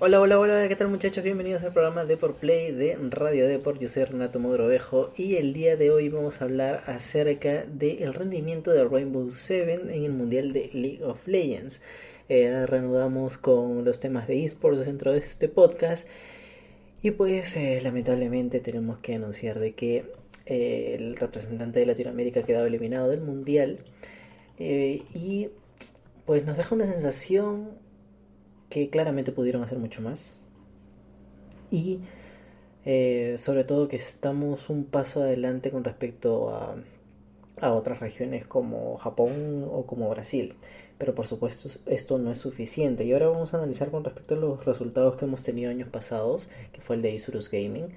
[0.00, 1.24] Hola, hola, hola, ¿qué tal muchachos?
[1.24, 3.80] Bienvenidos al programa de por Play de Radio Deport.
[3.80, 8.70] Yo soy Renato Mogrovejo y el día de hoy vamos a hablar acerca del rendimiento
[8.70, 11.80] de Rainbow Seven en el Mundial de League of Legends.
[12.28, 16.06] Eh, reanudamos con los temas de esports dentro de este podcast
[17.02, 20.04] y pues eh, lamentablemente tenemos que anunciar de que
[20.46, 23.80] eh, el representante de Latinoamérica ha quedado eliminado del Mundial
[24.60, 25.48] y
[26.24, 27.87] pues nos deja una sensación
[28.68, 30.40] que claramente pudieron hacer mucho más.
[31.70, 32.00] Y
[32.84, 36.76] eh, sobre todo que estamos un paso adelante con respecto a,
[37.60, 40.54] a otras regiones como Japón o como Brasil.
[40.98, 43.04] Pero por supuesto esto no es suficiente.
[43.04, 46.48] Y ahora vamos a analizar con respecto a los resultados que hemos tenido años pasados,
[46.72, 47.88] que fue el de Isurus Gaming.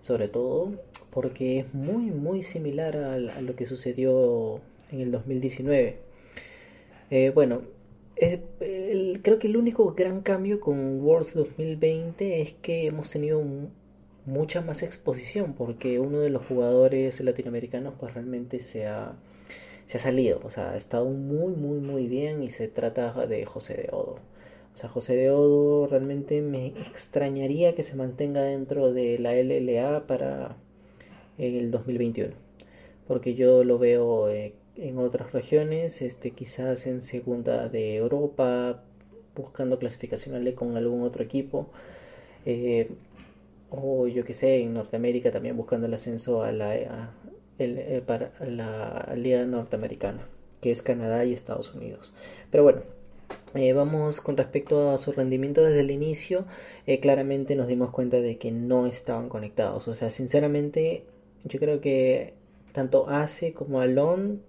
[0.00, 0.72] Sobre todo
[1.10, 5.98] porque es muy muy similar a, a lo que sucedió en el 2019.
[7.10, 7.62] Eh, bueno,
[8.16, 13.42] el, creo que el único gran cambio con Worlds 2020 es que hemos tenido
[14.26, 19.16] mucha más exposición porque uno de los jugadores latinoamericanos pues realmente se ha,
[19.86, 23.44] se ha salido, o sea, ha estado muy muy muy bien y se trata de
[23.46, 24.18] José de Odo.
[24.74, 30.06] O sea, José de Odo realmente me extrañaría que se mantenga dentro de la LLA
[30.06, 30.56] para
[31.38, 32.34] el 2021.
[33.06, 38.82] Porque yo lo veo eh, en otras regiones, este, quizás en segunda de Europa,
[39.34, 41.68] buscando clasificacionales con algún otro equipo,
[42.44, 42.90] eh,
[43.70, 46.74] o yo que sé, en Norteamérica también buscando el ascenso a la,
[47.58, 50.26] el, eh, para la Liga Norteamericana,
[50.60, 52.14] que es Canadá y Estados Unidos.
[52.50, 52.82] Pero bueno,
[53.54, 56.44] eh, vamos con respecto a su rendimiento desde el inicio,
[57.00, 59.88] claramente nos dimos cuenta de que no estaban conectados.
[59.88, 61.04] O sea, sinceramente,
[61.44, 62.34] yo creo que
[62.72, 64.42] tanto Ace como Alon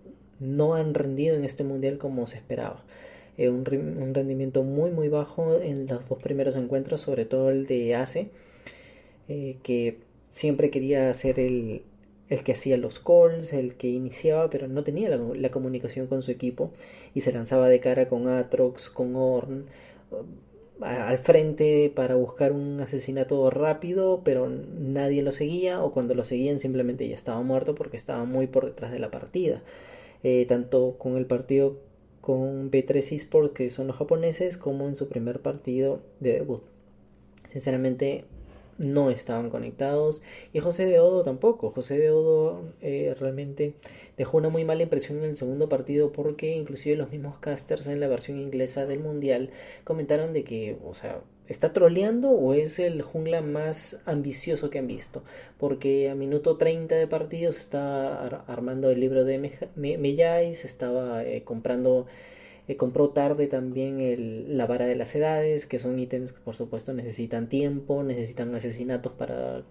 [0.44, 2.84] no han rendido en este mundial como se esperaba.
[3.38, 7.96] Eh, un, rendimiento muy muy bajo en los dos primeros encuentros, sobre todo el de
[7.96, 8.30] Ace,
[9.28, 9.98] eh, que
[10.30, 11.84] siempre quería hacer el,
[12.30, 16.22] el, que hacía los calls, el que iniciaba, pero no tenía la, la, comunicación con
[16.22, 16.72] su equipo
[17.16, 19.66] y se lanzaba de cara con Atrox, con Orn
[20.82, 26.60] al frente para buscar un asesinato rápido, pero nadie lo seguía o cuando lo seguían
[26.60, 29.62] simplemente ya estaba muerto porque estaba muy por detrás de la partida
[30.24, 31.80] eh, tanto con el partido
[32.22, 36.64] con B3 Esport, que son los japoneses, como en su primer partido de debut.
[37.50, 38.26] Sinceramente,
[38.78, 40.22] no estaban conectados
[40.54, 41.72] y José de Odo tampoco.
[41.72, 43.76] José de Odo eh, realmente
[44.18, 48.00] dejó una muy mala impresión en el segundo partido porque inclusive los mismos casters en
[48.00, 49.52] la versión inglesa del mundial
[49.84, 54.88] comentaron de que, o sea, ¿Está troleando o es el jungla más ambicioso que han
[54.88, 55.24] visto?
[55.58, 61.44] Porque a minuto 30 de partidos está ar armando el libro de Mellais, estaba eh,
[61.44, 62.08] comprando,
[62.68, 66.56] eh, compró tarde también el, la vara de las edades, que son ítems que por
[66.56, 69.64] supuesto necesitan tiempo, necesitan asesinatos para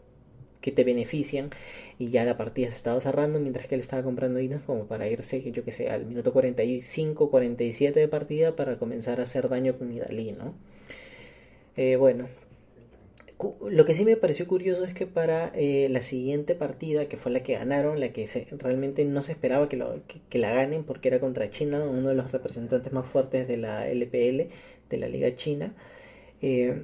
[0.60, 1.50] que te benefician
[1.98, 5.08] y ya la partida se estaba cerrando mientras que él estaba comprando ítems como para
[5.08, 9.78] irse, yo que sé, al minuto 45, 47 de partida para comenzar a hacer daño
[9.78, 10.54] con Nidalí, ¿no?
[11.76, 12.28] Eh, bueno,
[13.68, 17.32] lo que sí me pareció curioso es que para eh, la siguiente partida, que fue
[17.32, 18.26] la que ganaron, la que
[18.58, 22.92] realmente no se esperaba que, la ganen porque era contra China, uno de los representantes
[22.92, 24.50] más fuertes de la LPL,
[24.90, 25.74] de la Liga China,
[26.42, 26.82] eh,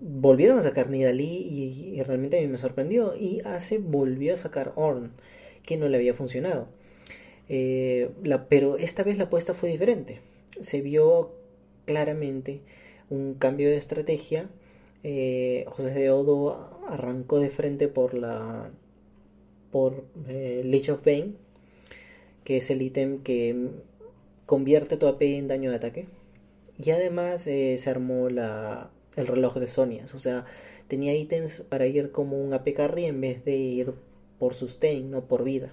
[0.00, 3.14] volvieron a sacar Nidalí y, y, realmente a mí me sorprendió.
[3.16, 5.12] Y Ace volvió a sacar Orn,
[5.64, 6.68] que no le había funcionado.
[7.48, 8.10] Eh,
[8.48, 10.20] pero esta vez la apuesta fue diferente.
[10.60, 11.34] Se vio
[11.84, 12.60] claramente
[13.10, 14.48] un cambio de estrategia.
[15.08, 18.72] Eh, José de Odo arrancó de frente por la
[19.70, 21.34] por eh, Leech of Bane,
[22.42, 23.68] que es el ítem que
[24.46, 26.08] convierte tu AP en daño de ataque.
[26.76, 30.44] Y además eh, se armó la, el reloj de Sonias, o sea,
[30.88, 33.94] tenía ítems para ir como un AP carry en vez de ir
[34.40, 35.72] por sustain, no por vida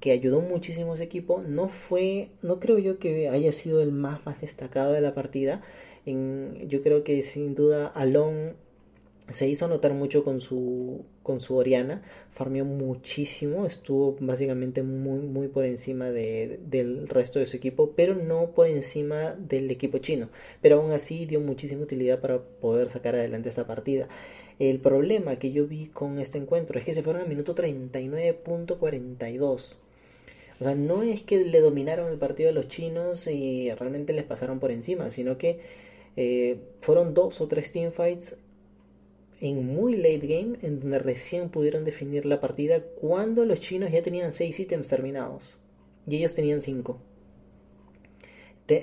[0.00, 1.42] que ayudó muchísimo a ese equipo.
[1.46, 5.62] No fue, no creo yo que haya sido el más, más destacado de la partida,
[6.04, 8.56] yo creo que sin duda Alon
[9.30, 12.02] se hizo notar mucho con su con su Oriana,
[12.32, 18.14] farmeó muchísimo, estuvo básicamente muy muy por encima de, del resto de su equipo, pero
[18.14, 20.28] no por encima del equipo chino,
[20.60, 24.08] pero aún así dio muchísima utilidad para poder sacar adelante esta partida.
[24.58, 29.76] El problema que yo vi con este encuentro es que se fueron al minuto 39.42.
[30.60, 34.24] O sea, no es que le dominaron el partido a los chinos y realmente les
[34.24, 35.60] pasaron por encima, sino que
[36.16, 38.36] eh, fueron dos o tres teamfights
[39.42, 44.00] en muy late game en donde recién pudieron definir la partida cuando los chinos ya
[44.00, 45.58] tenían seis ítems terminados
[46.06, 47.00] y ellos tenían cinco.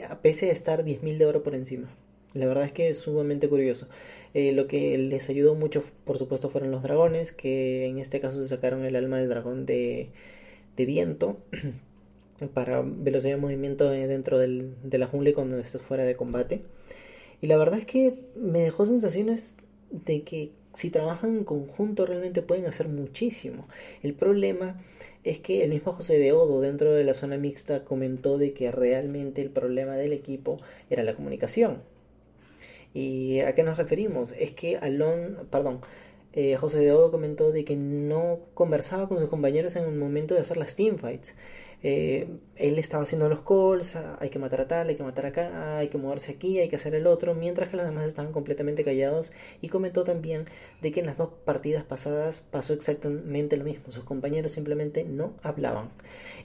[0.10, 1.90] a pese a estar 10.000 de oro por encima.
[2.34, 3.88] La verdad es que es sumamente curioso.
[4.34, 8.40] Eh, lo que les ayudó mucho, por supuesto, fueron los dragones, que en este caso
[8.40, 10.10] se sacaron el alma del dragón de,
[10.76, 11.38] de viento
[12.54, 16.64] para velocidad de movimiento dentro del, de la jungla cuando estés fuera de combate.
[17.42, 19.56] Y la verdad es que me dejó sensaciones
[19.92, 23.68] de que si trabajan en conjunto realmente pueden hacer muchísimo.
[24.04, 24.80] El problema
[25.24, 28.72] es que el mismo José de Odo dentro de la zona mixta comentó de que
[28.72, 30.58] realmente el problema del equipo
[30.90, 31.82] era la comunicación.
[32.94, 34.32] ¿Y a qué nos referimos?
[34.32, 35.82] Es que Alon, perdón,
[36.34, 40.36] eh, José de Odo comentó de que no conversaba con sus compañeros en el momento
[40.36, 41.36] de hacer las teamfights.
[41.82, 42.28] Eh,
[42.58, 45.78] él estaba haciendo los calls, ah, hay que matar a tal, hay que matar acá,
[45.78, 48.84] hay que moverse aquí, hay que hacer el otro, mientras que los demás estaban completamente
[48.84, 49.32] callados
[49.62, 50.46] y comentó también
[50.82, 55.34] de que en las dos partidas pasadas pasó exactamente lo mismo, sus compañeros simplemente no
[55.42, 55.90] hablaban.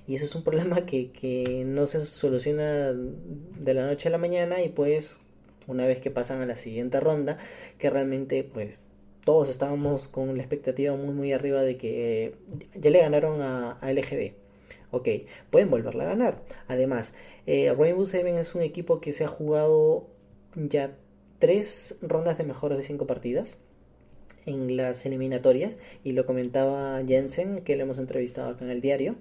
[0.07, 4.19] Y eso es un problema que, que no se soluciona de la noche a la
[4.19, 5.19] mañana y pues
[5.67, 7.39] una vez que pasan a la siguiente ronda
[7.79, 8.79] que realmente pues
[9.25, 12.35] todos estábamos con la expectativa muy muy arriba de que
[12.75, 14.44] ya le ganaron a, a LGD
[14.95, 15.09] Ok,
[15.51, 16.43] pueden volverla a ganar.
[16.69, 17.15] Además,
[17.47, 20.07] eh, Rainbow Seven es un equipo que se ha jugado
[20.55, 20.97] ya
[21.41, 23.59] tres rondas de mejores de cinco partidas
[24.47, 29.17] en las eliminatorias y lo comentaba Jensen que le hemos entrevistado acá en el diario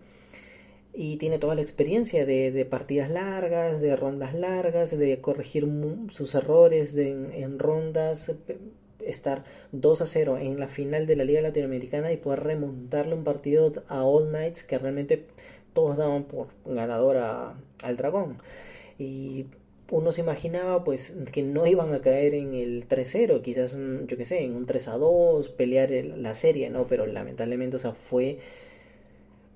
[0.94, 5.68] y tiene toda la experiencia de, partidas largas, de rondas largas, de corregir
[6.12, 8.32] sus errores en rondas,
[9.00, 13.24] estar 2 a 0 en la final de la Liga Latinoamericana y poder remontarle un
[13.24, 15.26] partido a All Knights que realmente
[15.74, 18.38] todos daban por ganador al dragón.
[18.98, 19.48] Y
[19.92, 23.78] uno se imaginaba pues que no iban a caer en el 3-0, quizás
[24.08, 26.88] yo que sé, en un 3-2, pelear la serie, ¿no?
[26.88, 28.40] Pero lamentablemente, o sea, fue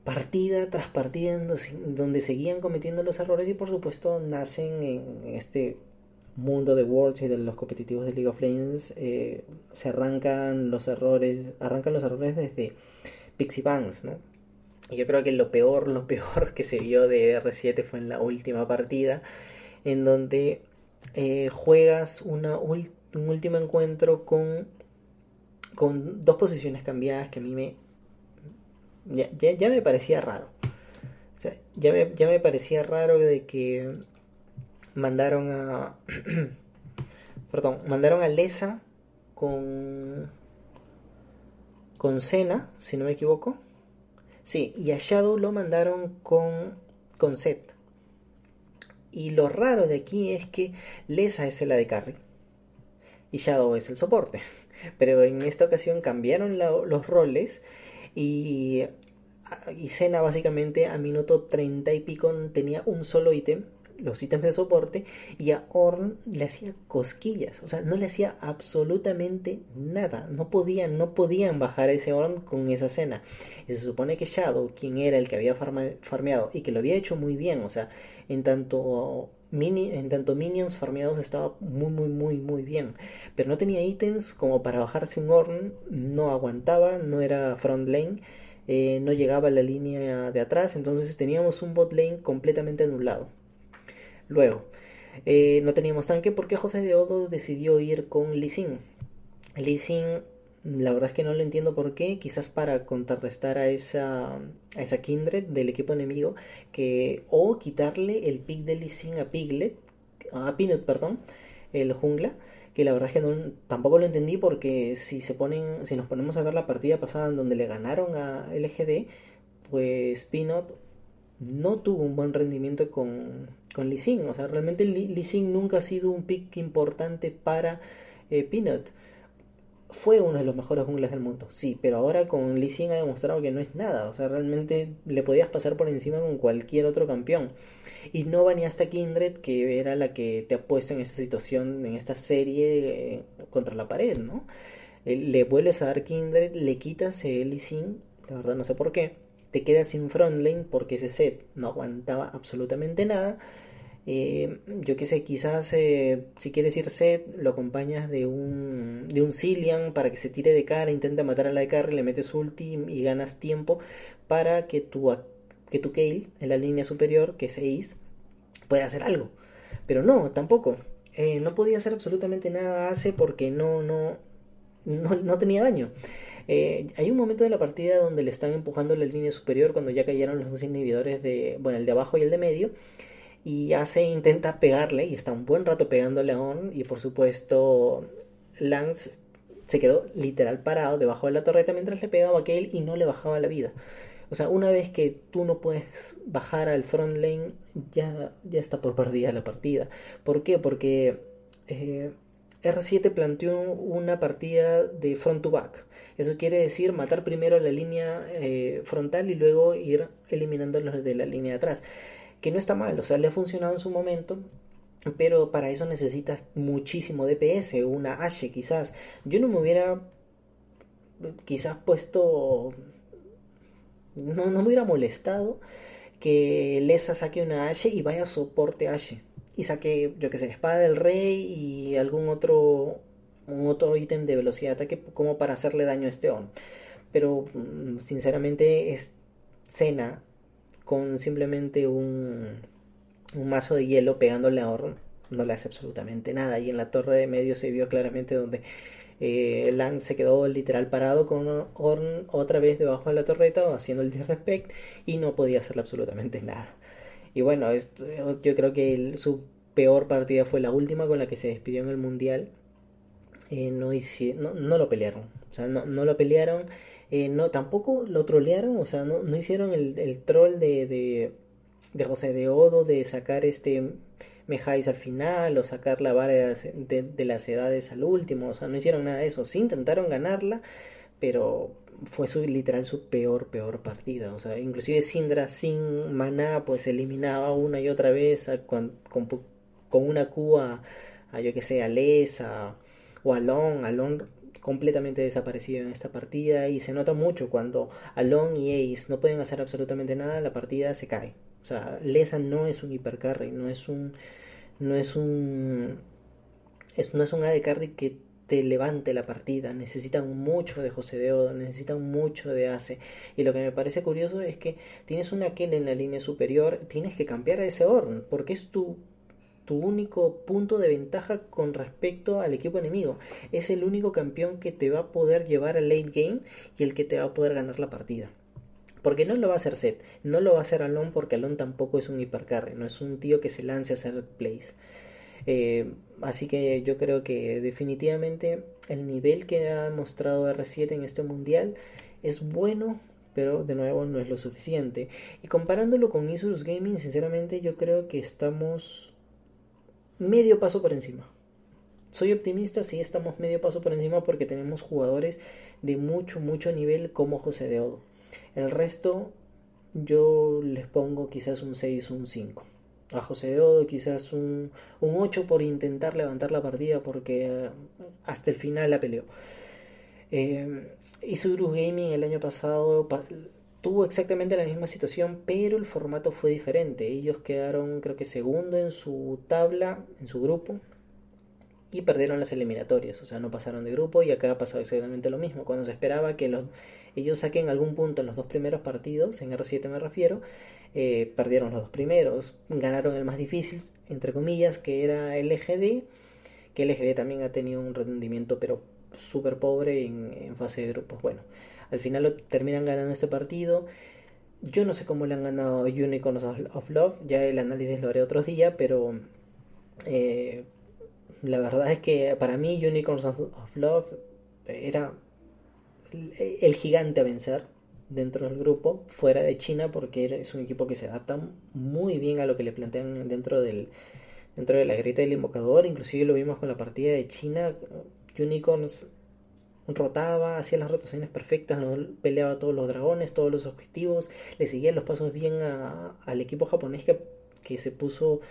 [0.03, 5.75] partida tras partida donde seguían cometiendo los errores y por supuesto nacen en este
[6.37, 9.43] mundo de Worlds y de los competitivos de League of Legends eh,
[9.73, 12.71] se arrancan los errores arrancan los errores desde
[13.35, 14.17] Pixie Banks, ¿no?
[14.89, 18.21] Yo creo que lo peor, lo peor que se vio de R7 fue en la
[18.21, 19.21] última partida,
[19.83, 20.61] en donde
[21.13, 24.67] eh, juegas una un último encuentro con,
[25.75, 27.75] con dos posiciones cambiadas que a mí me...
[29.05, 30.49] Ya, ya, me parecía raro.
[31.35, 33.93] O sea, ya me, ya me parecía raro de que
[34.95, 35.95] mandaron a...
[37.51, 38.81] perdón, mandaron a Lesa
[39.33, 40.29] con...
[41.97, 43.57] con Cena, si no me equivoco
[44.47, 46.77] Sí, y a Shadow lo mandaron con,
[47.17, 47.73] con Set.
[49.11, 50.71] Y lo raro de aquí es que
[51.09, 52.15] Lesa es el de carry
[53.29, 54.39] y Shadow es el soporte.
[54.97, 57.61] Pero en esta ocasión cambiaron los roles
[58.15, 58.85] y,
[59.75, 63.65] y Sena básicamente a minuto 30 y pico tenía un solo ítem
[63.97, 65.05] los ítems de soporte
[65.37, 70.97] y a Orn le hacía cosquillas, o sea, no le hacía absolutamente nada, no podían,
[70.97, 73.23] no podían bajar a ese Orn con esa escena.
[73.67, 76.95] Y se supone que Shadow, quien era el que había farmeado y que lo había
[76.95, 77.89] hecho muy bien, o sea,
[78.29, 82.95] en tanto Mini, en tanto minions farmeados estaba muy muy muy muy bien
[83.35, 88.21] pero no tenía ítems como para bajarse un Orn no aguantaba no era front lane
[88.67, 93.29] eh, no llegaba a la línea de atrás entonces teníamos un bot lane completamente anulado
[94.27, 94.65] Luego,
[95.25, 98.79] eh, no teníamos tanque porque José de Odo decidió ir con Lee Sin.
[99.55, 100.21] Lee Sin,
[100.63, 104.81] la verdad es que no lo entiendo por qué, quizás para contrarrestar a esa, a
[104.81, 106.35] esa Kindred del equipo enemigo,
[106.71, 109.75] que, o quitarle el pick de Lee Sin a Piglet,
[110.33, 111.19] a Peanut, perdón,
[111.73, 112.35] el jungla,
[112.73, 113.33] que la verdad es que no,
[113.67, 117.27] tampoco lo entendí porque si se ponen, si nos ponemos a ver la partida pasada
[117.27, 119.07] en donde le ganaron a LGD,
[119.71, 120.69] pues Peanut
[121.39, 124.19] no tuvo un buen rendimiento con, con Lee.
[124.27, 127.81] O sea, realmente Lee nunca ha sido un pick importante para
[128.29, 128.89] eh, Peanut.
[129.89, 133.41] Fue uno de los mejores jungles del mundo, sí, pero ahora con Lee ha demostrado
[133.41, 134.09] que no es nada.
[134.09, 137.51] O sea, realmente le podías pasar por encima con cualquier otro campeón.
[138.11, 141.15] Y no va ni hasta Kindred, que era la que te ha puesto en esta
[141.15, 144.45] situación, en esta serie eh, contra la pared, ¿no?
[145.05, 148.75] Eh, le vuelves a dar Kindred, le quitas el Lee Sin, la verdad no sé
[148.75, 153.37] por qué te quedas sin frontlane porque ese set no aguantaba absolutamente nada.
[154.09, 159.21] Eh, yo qué sé, quizás eh, si quieres ir set, lo acompañas de un, de
[159.21, 162.03] un Cillian para que se tire de cara, intenta matar a la de carry, le
[162.03, 163.79] metes ulti y ganas tiempo
[164.27, 165.13] para que tu,
[165.69, 167.95] que tu Kale en la línea superior, que es Ace,
[168.69, 169.29] pueda hacer algo.
[169.87, 170.77] Pero no, tampoco.
[171.13, 174.17] Eh, no podía hacer absolutamente nada hace porque no, no,
[174.85, 175.91] no, no tenía daño.
[176.47, 179.91] Eh, hay un momento de la partida donde le están empujando la línea superior cuando
[179.91, 182.71] ya cayeron los dos inhibidores de, bueno, el de abajo y el de medio.
[183.43, 188.05] y hace intenta pegarle y está un buen rato pegándole a On y por supuesto
[188.59, 189.11] Lance
[189.67, 192.95] se quedó literal parado debajo de la torreta mientras le pegaba a aquel y no
[192.95, 193.73] le bajaba la vida.
[194.29, 197.51] O sea, una vez que tú no puedes bajar al front lane,
[197.93, 199.89] ya, ya está por perdida la partida.
[200.23, 200.59] ¿Por qué?
[200.59, 201.21] Porque
[201.67, 202.11] eh,
[202.67, 205.85] R7 planteó una partida de front to back.
[206.17, 211.15] Eso quiere decir matar primero la línea eh, frontal y luego ir eliminando los de
[211.15, 211.83] la línea de atrás
[212.41, 214.39] que no está mal, o sea, le ha funcionado en su momento,
[215.17, 218.93] pero para eso necesitas muchísimo DPS, una Ashe quizás.
[219.25, 220.01] Yo no me hubiera
[221.45, 222.73] quizás puesto,
[224.15, 225.59] no, no me hubiera molestado
[226.19, 229.23] que Lesa saque una Ashe y vaya a soporte Ashe.
[229.57, 233.01] Y saque, yo que sé, espada del rey y algún otro,
[233.47, 236.49] un otro ítem de velocidad de ataque como para hacerle daño a este on.
[237.11, 239.11] Pero mm, sinceramente es
[239.67, 240.23] Cena
[240.85, 242.61] con simplemente un,
[243.35, 244.95] un mazo de hielo pegándole a Orn
[245.29, 246.59] no le hace absolutamente nada.
[246.59, 248.61] Y en la torre de medio se vio claramente donde
[249.19, 254.03] eh, Lang se quedó literal parado con Orn otra vez debajo de la torreta haciendo
[254.03, 254.71] el disrespect
[255.05, 256.75] y no podía hacerle absolutamente nada.
[257.33, 259.41] Y bueno, yo creo que su
[259.73, 262.49] peor partida fue la última con la que se despidió en el mundial.
[263.49, 265.23] Eh, no, no, no, lo pelearon.
[265.51, 266.65] O sea, no, no lo pelearon.
[267.11, 271.31] Eh, no, tampoco lo trolearon, o sea, no, no hicieron el, el troll de, de,
[271.93, 273.91] de, José de Odo de sacar este
[274.47, 278.67] Mejáis al final o sacar la vara de, de, las edades al último, o sea,
[278.67, 280.61] no hicieron nada de eso, sí intentaron ganarla,
[281.19, 281.71] pero
[282.05, 287.53] fue su literal su peor, peor partida, o sea, inclusive Sindra sin maná pues eliminaba
[287.53, 289.27] una y otra vez con, con,
[289.89, 290.81] con, una Q a,
[291.31, 292.75] a yo que sé, a Lesa
[293.23, 294.23] o a Long, a Long
[294.67, 299.39] completamente desaparecido en esta partida y se nota mucho cuando Alon y Ace no pueden
[299.39, 301.35] hacer absolutamente nada, la partida se cae.
[301.61, 304.11] O sea, Lesa no es un hipercarry, no es un
[304.79, 305.99] no es un
[306.97, 311.17] es, no es un AD carry que te levante la partida, necesitan mucho de José
[311.17, 312.99] de Odo, necesitan mucho de Ace.
[313.35, 316.79] Y lo que me parece curioso es que tienes una Ken en la línea superior,
[316.87, 318.97] tienes que cambiar a ese Orn, porque es tu
[319.67, 323.19] tu único punto de ventaja con respecto al equipo enemigo.
[323.51, 326.39] Es el único campeón que te va a poder llevar al late game
[326.77, 328.31] y el que te va a poder ganar la partida.
[329.01, 331.57] Porque no lo va a hacer Set, no lo va a hacer Alon porque Alon
[331.57, 334.73] tampoco es un hipercarry, no es un tío que se lance a hacer plays.
[335.47, 341.23] Eh, así que yo creo que definitivamente el nivel que ha mostrado R7 en este
[341.23, 341.75] mundial
[342.21, 342.99] es bueno,
[343.33, 345.09] pero de nuevo no es lo suficiente.
[345.41, 349.13] Y comparándolo con Isurus Gaming, sinceramente yo creo que estamos
[350.19, 351.29] medio paso por encima.
[352.11, 355.39] Soy optimista, sí estamos medio paso por encima porque tenemos jugadores
[355.81, 358.01] de mucho, mucho nivel como José de Odo.
[358.55, 359.31] El resto
[359.93, 362.65] yo les pongo quizás un 6, un 5.
[363.11, 367.69] A José de Odo quizás un, un 8 por intentar levantar la partida porque eh,
[368.25, 369.23] hasta el final la peleó.
[370.31, 373.07] Eh, Isuru Gaming el año pasado
[373.81, 377.07] tuvo exactamente la misma situación, pero el formato fue diferente.
[377.07, 380.79] Ellos quedaron, creo que segundo en su tabla, en su grupo,
[381.91, 385.29] y perdieron las eliminatorias, o sea, no pasaron de grupo y acá ha pasado exactamente
[385.29, 385.63] lo mismo.
[385.63, 386.65] Cuando se esperaba que los,
[387.15, 390.41] ellos saquen algún punto en los dos primeros partidos, en R7 me refiero,
[390.93, 396.03] eh, perdieron los dos primeros, ganaron el más difícil, entre comillas, que era el LGD,
[396.73, 398.81] que el LGD también ha tenido un rendimiento pero
[399.15, 401.21] súper pobre en, fase de grupos.
[401.21, 401.41] Bueno,
[401.91, 403.85] al final lo terminan ganando este partido.
[404.61, 408.23] Yo no sé cómo le han ganado Unicorns of Love, ya el análisis lo haré
[408.23, 409.19] otro día, pero
[410.05, 410.63] eh,
[411.43, 414.07] la verdad es que para mí Unicorns of Love
[414.65, 415.13] era
[416.11, 417.63] el, gigante a vencer
[418.09, 421.39] dentro del grupo, fuera de China, porque es un equipo que se adapta
[421.73, 423.89] muy bien a lo que le plantean dentro del
[424.55, 427.75] dentro de la grita del invocador, inclusive lo vimos con la partida de China,
[428.39, 429.07] Unicorns
[429.87, 431.79] rotaba, hacía las rotaciones perfectas,
[432.21, 437.03] peleaba todos los dragones, todos los objetivos, le seguía los pasos bien al equipo japonés
[437.03, 437.19] que,
[437.63, 438.41] que se puso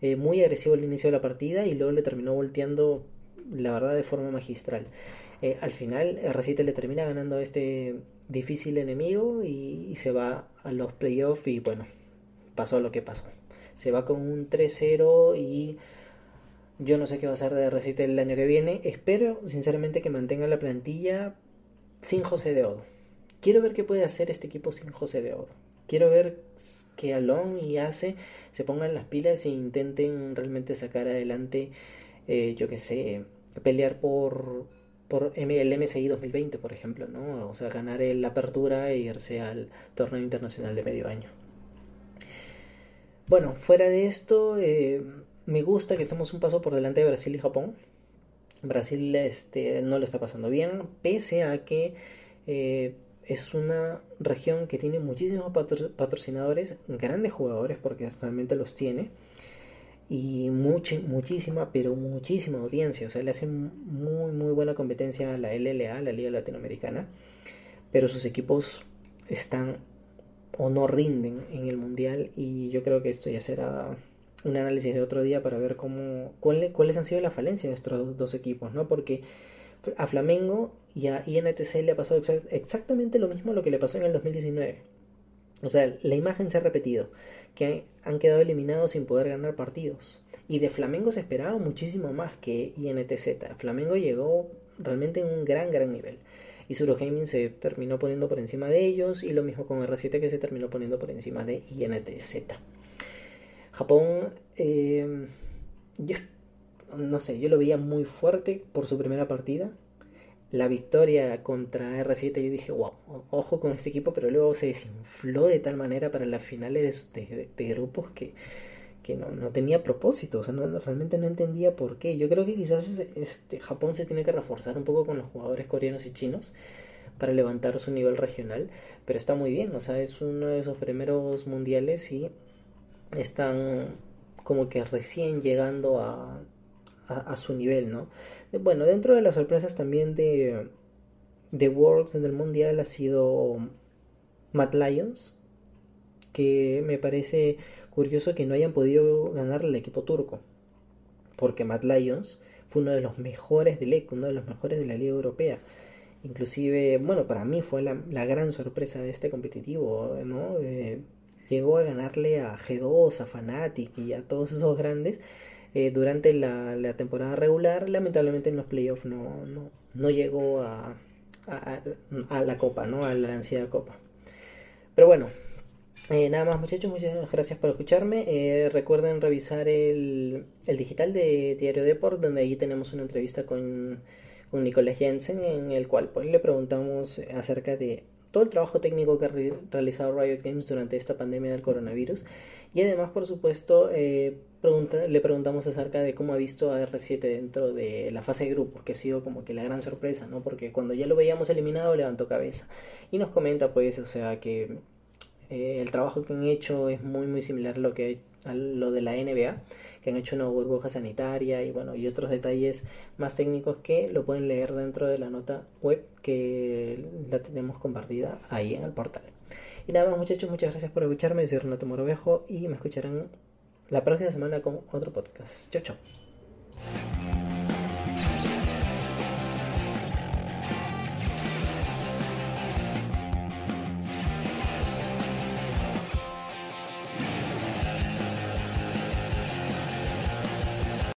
[0.00, 3.04] eh, muy agresivo al inicio de la partida y luego le terminó volteando,
[3.52, 4.86] la verdad, de forma magistral.
[5.40, 7.96] Eh, al final, R7 le termina ganando este
[8.28, 11.86] difícil enemigo y, se va a los playoffs y bueno,
[12.54, 13.24] pasó lo que pasó.
[13.74, 15.78] Se va con un 3-0 y
[16.78, 18.80] yo no sé qué va a hacer de R7 el año que viene.
[18.84, 21.34] Espero, sinceramente, que mantenga la plantilla
[22.02, 22.84] sin José de Odo.
[23.40, 25.48] Quiero ver qué puede hacer este equipo sin José de Odo.
[25.86, 26.42] Quiero ver
[26.96, 28.16] que Alon y Ace
[28.52, 31.70] se pongan las pilas e intenten realmente sacar adelante,
[32.26, 33.24] eh, yo qué sé,
[33.62, 34.66] pelear por,
[35.08, 37.48] por el MSI 2020, por ejemplo, ¿no?
[37.48, 41.30] O sea, ganar la apertura e irse al torneo internacional de medio año.
[43.26, 45.02] Bueno, fuera de esto, eh,
[45.46, 47.74] me gusta que estemos un paso por delante de Brasil y Japón.
[48.62, 51.94] Brasil este, no lo está pasando bien, pese a que
[52.46, 55.52] eh, es una región que tiene muchísimos
[55.96, 59.10] patrocinadores, grandes jugadores, porque realmente los tiene,
[60.08, 63.06] y mucha, muchísima, pero muchísima audiencia.
[63.06, 67.08] O sea, le hacen muy, muy buena competencia a la LLA, la Liga Latinoamericana,
[67.92, 68.82] pero sus equipos
[69.28, 69.78] están
[70.56, 73.96] o no rinden en el Mundial, y yo creo que esto ya será
[74.44, 78.16] un análisis de otro día para ver cómo cuáles han sido las falencias de estos
[78.16, 78.88] dos equipos, ¿no?
[78.88, 79.22] Porque
[79.96, 83.98] a Flamengo y a INTC le ha pasado exactamente lo mismo lo que le pasó
[83.98, 84.97] en el 2019.
[85.62, 87.10] O sea, la imagen se ha repetido,
[87.54, 90.22] que han quedado eliminados sin poder ganar partidos.
[90.46, 93.56] Y de Flamengo se esperaba muchísimo más que INTZ.
[93.58, 94.48] Flamengo llegó
[94.78, 96.18] realmente en un gran, gran nivel.
[96.68, 99.22] Y Suro Gaming se terminó poniendo por encima de ellos.
[99.22, 102.44] Y lo mismo con R7 que se terminó poniendo por encima de INTZ.
[103.72, 105.28] Japón, eh,
[105.98, 106.16] yo
[106.96, 109.70] no sé, yo lo veía muy fuerte por su primera partida.
[110.50, 112.92] La victoria contra R7, yo dije, wow,
[113.30, 117.48] ojo con este equipo, pero luego se desinfló de tal manera para las finales de,
[117.74, 118.32] grupos que,
[119.02, 122.16] que no, no, tenía propósito, o sea, realmente no entendía por qué.
[122.16, 125.66] Yo creo que quizás este, Japón se tiene que reforzar un poco con los jugadores
[125.66, 126.54] coreanos y chinos
[127.18, 128.70] para levantar su nivel regional,
[129.04, 132.30] pero está muy bien, o sea, es uno de esos primeros mundiales y
[133.16, 133.96] están
[134.44, 136.40] como que recién llegando a,
[137.08, 138.08] a, su nivel, ¿no?
[138.60, 140.68] Bueno, dentro de las sorpresas también de,
[141.50, 143.68] de Worlds en el Mundial ha sido
[144.52, 145.34] Matt Lions,
[146.32, 147.56] que me parece
[147.90, 150.40] curioso que no hayan podido ganar al equipo turco,
[151.36, 154.86] porque Matt Lions fue uno de los mejores del ECO, uno de los mejores de
[154.86, 155.58] la Liga Europea.
[156.22, 160.58] Inclusive, bueno, para mí fue la, la gran sorpresa de este competitivo, ¿no?
[160.60, 161.00] Eh,
[161.48, 165.20] llegó a ganarle a G2, a Fnatic y a todos esos grandes
[165.74, 167.88] eh, durante la, temporada regular.
[167.88, 170.96] Lamentablemente en los playoffs no, no, no llegó a,
[171.46, 173.04] a, la copa, ¿no?
[173.04, 173.96] A la ansiada copa.
[174.94, 175.30] Pero bueno,
[176.10, 178.24] eh, nada más muchachos, muchas gracias por escucharme.
[178.26, 184.00] Eh, recuerden revisar el, el, digital de Diario Deport, donde ahí tenemos una entrevista con,
[184.50, 189.18] con Nicolás Jensen, en el cual pues, le preguntamos acerca de todo el trabajo técnico
[189.18, 189.30] que ha
[189.70, 192.24] realizado Riot Games durante esta pandemia del coronavirus.
[192.74, 197.72] Y además, por supuesto, eh, le preguntamos acerca de cómo ha visto a R7 dentro
[197.72, 200.42] de la fase de grupos, que ha sido como que la gran sorpresa, ¿no?
[200.42, 202.68] Porque cuando ya lo veíamos eliminado, levantó cabeza.
[203.10, 204.78] Y nos comenta, pues, o sea, que
[205.50, 208.90] eh, el trabajo que han hecho es muy, muy similar a lo, que, a lo
[208.90, 209.62] de la NBA
[210.02, 212.84] que han hecho una burbuja sanitaria y bueno, y otros detalles
[213.16, 218.40] más técnicos que lo pueden leer dentro de la nota web que la tenemos compartida
[218.48, 219.24] ahí en el portal.
[219.86, 223.28] Y nada más muchachos, muchas gracias por escucharme, yo soy Renato Morovejo y me escucharán
[223.90, 225.70] la próxima semana con otro podcast.
[225.70, 227.17] Chau, chau.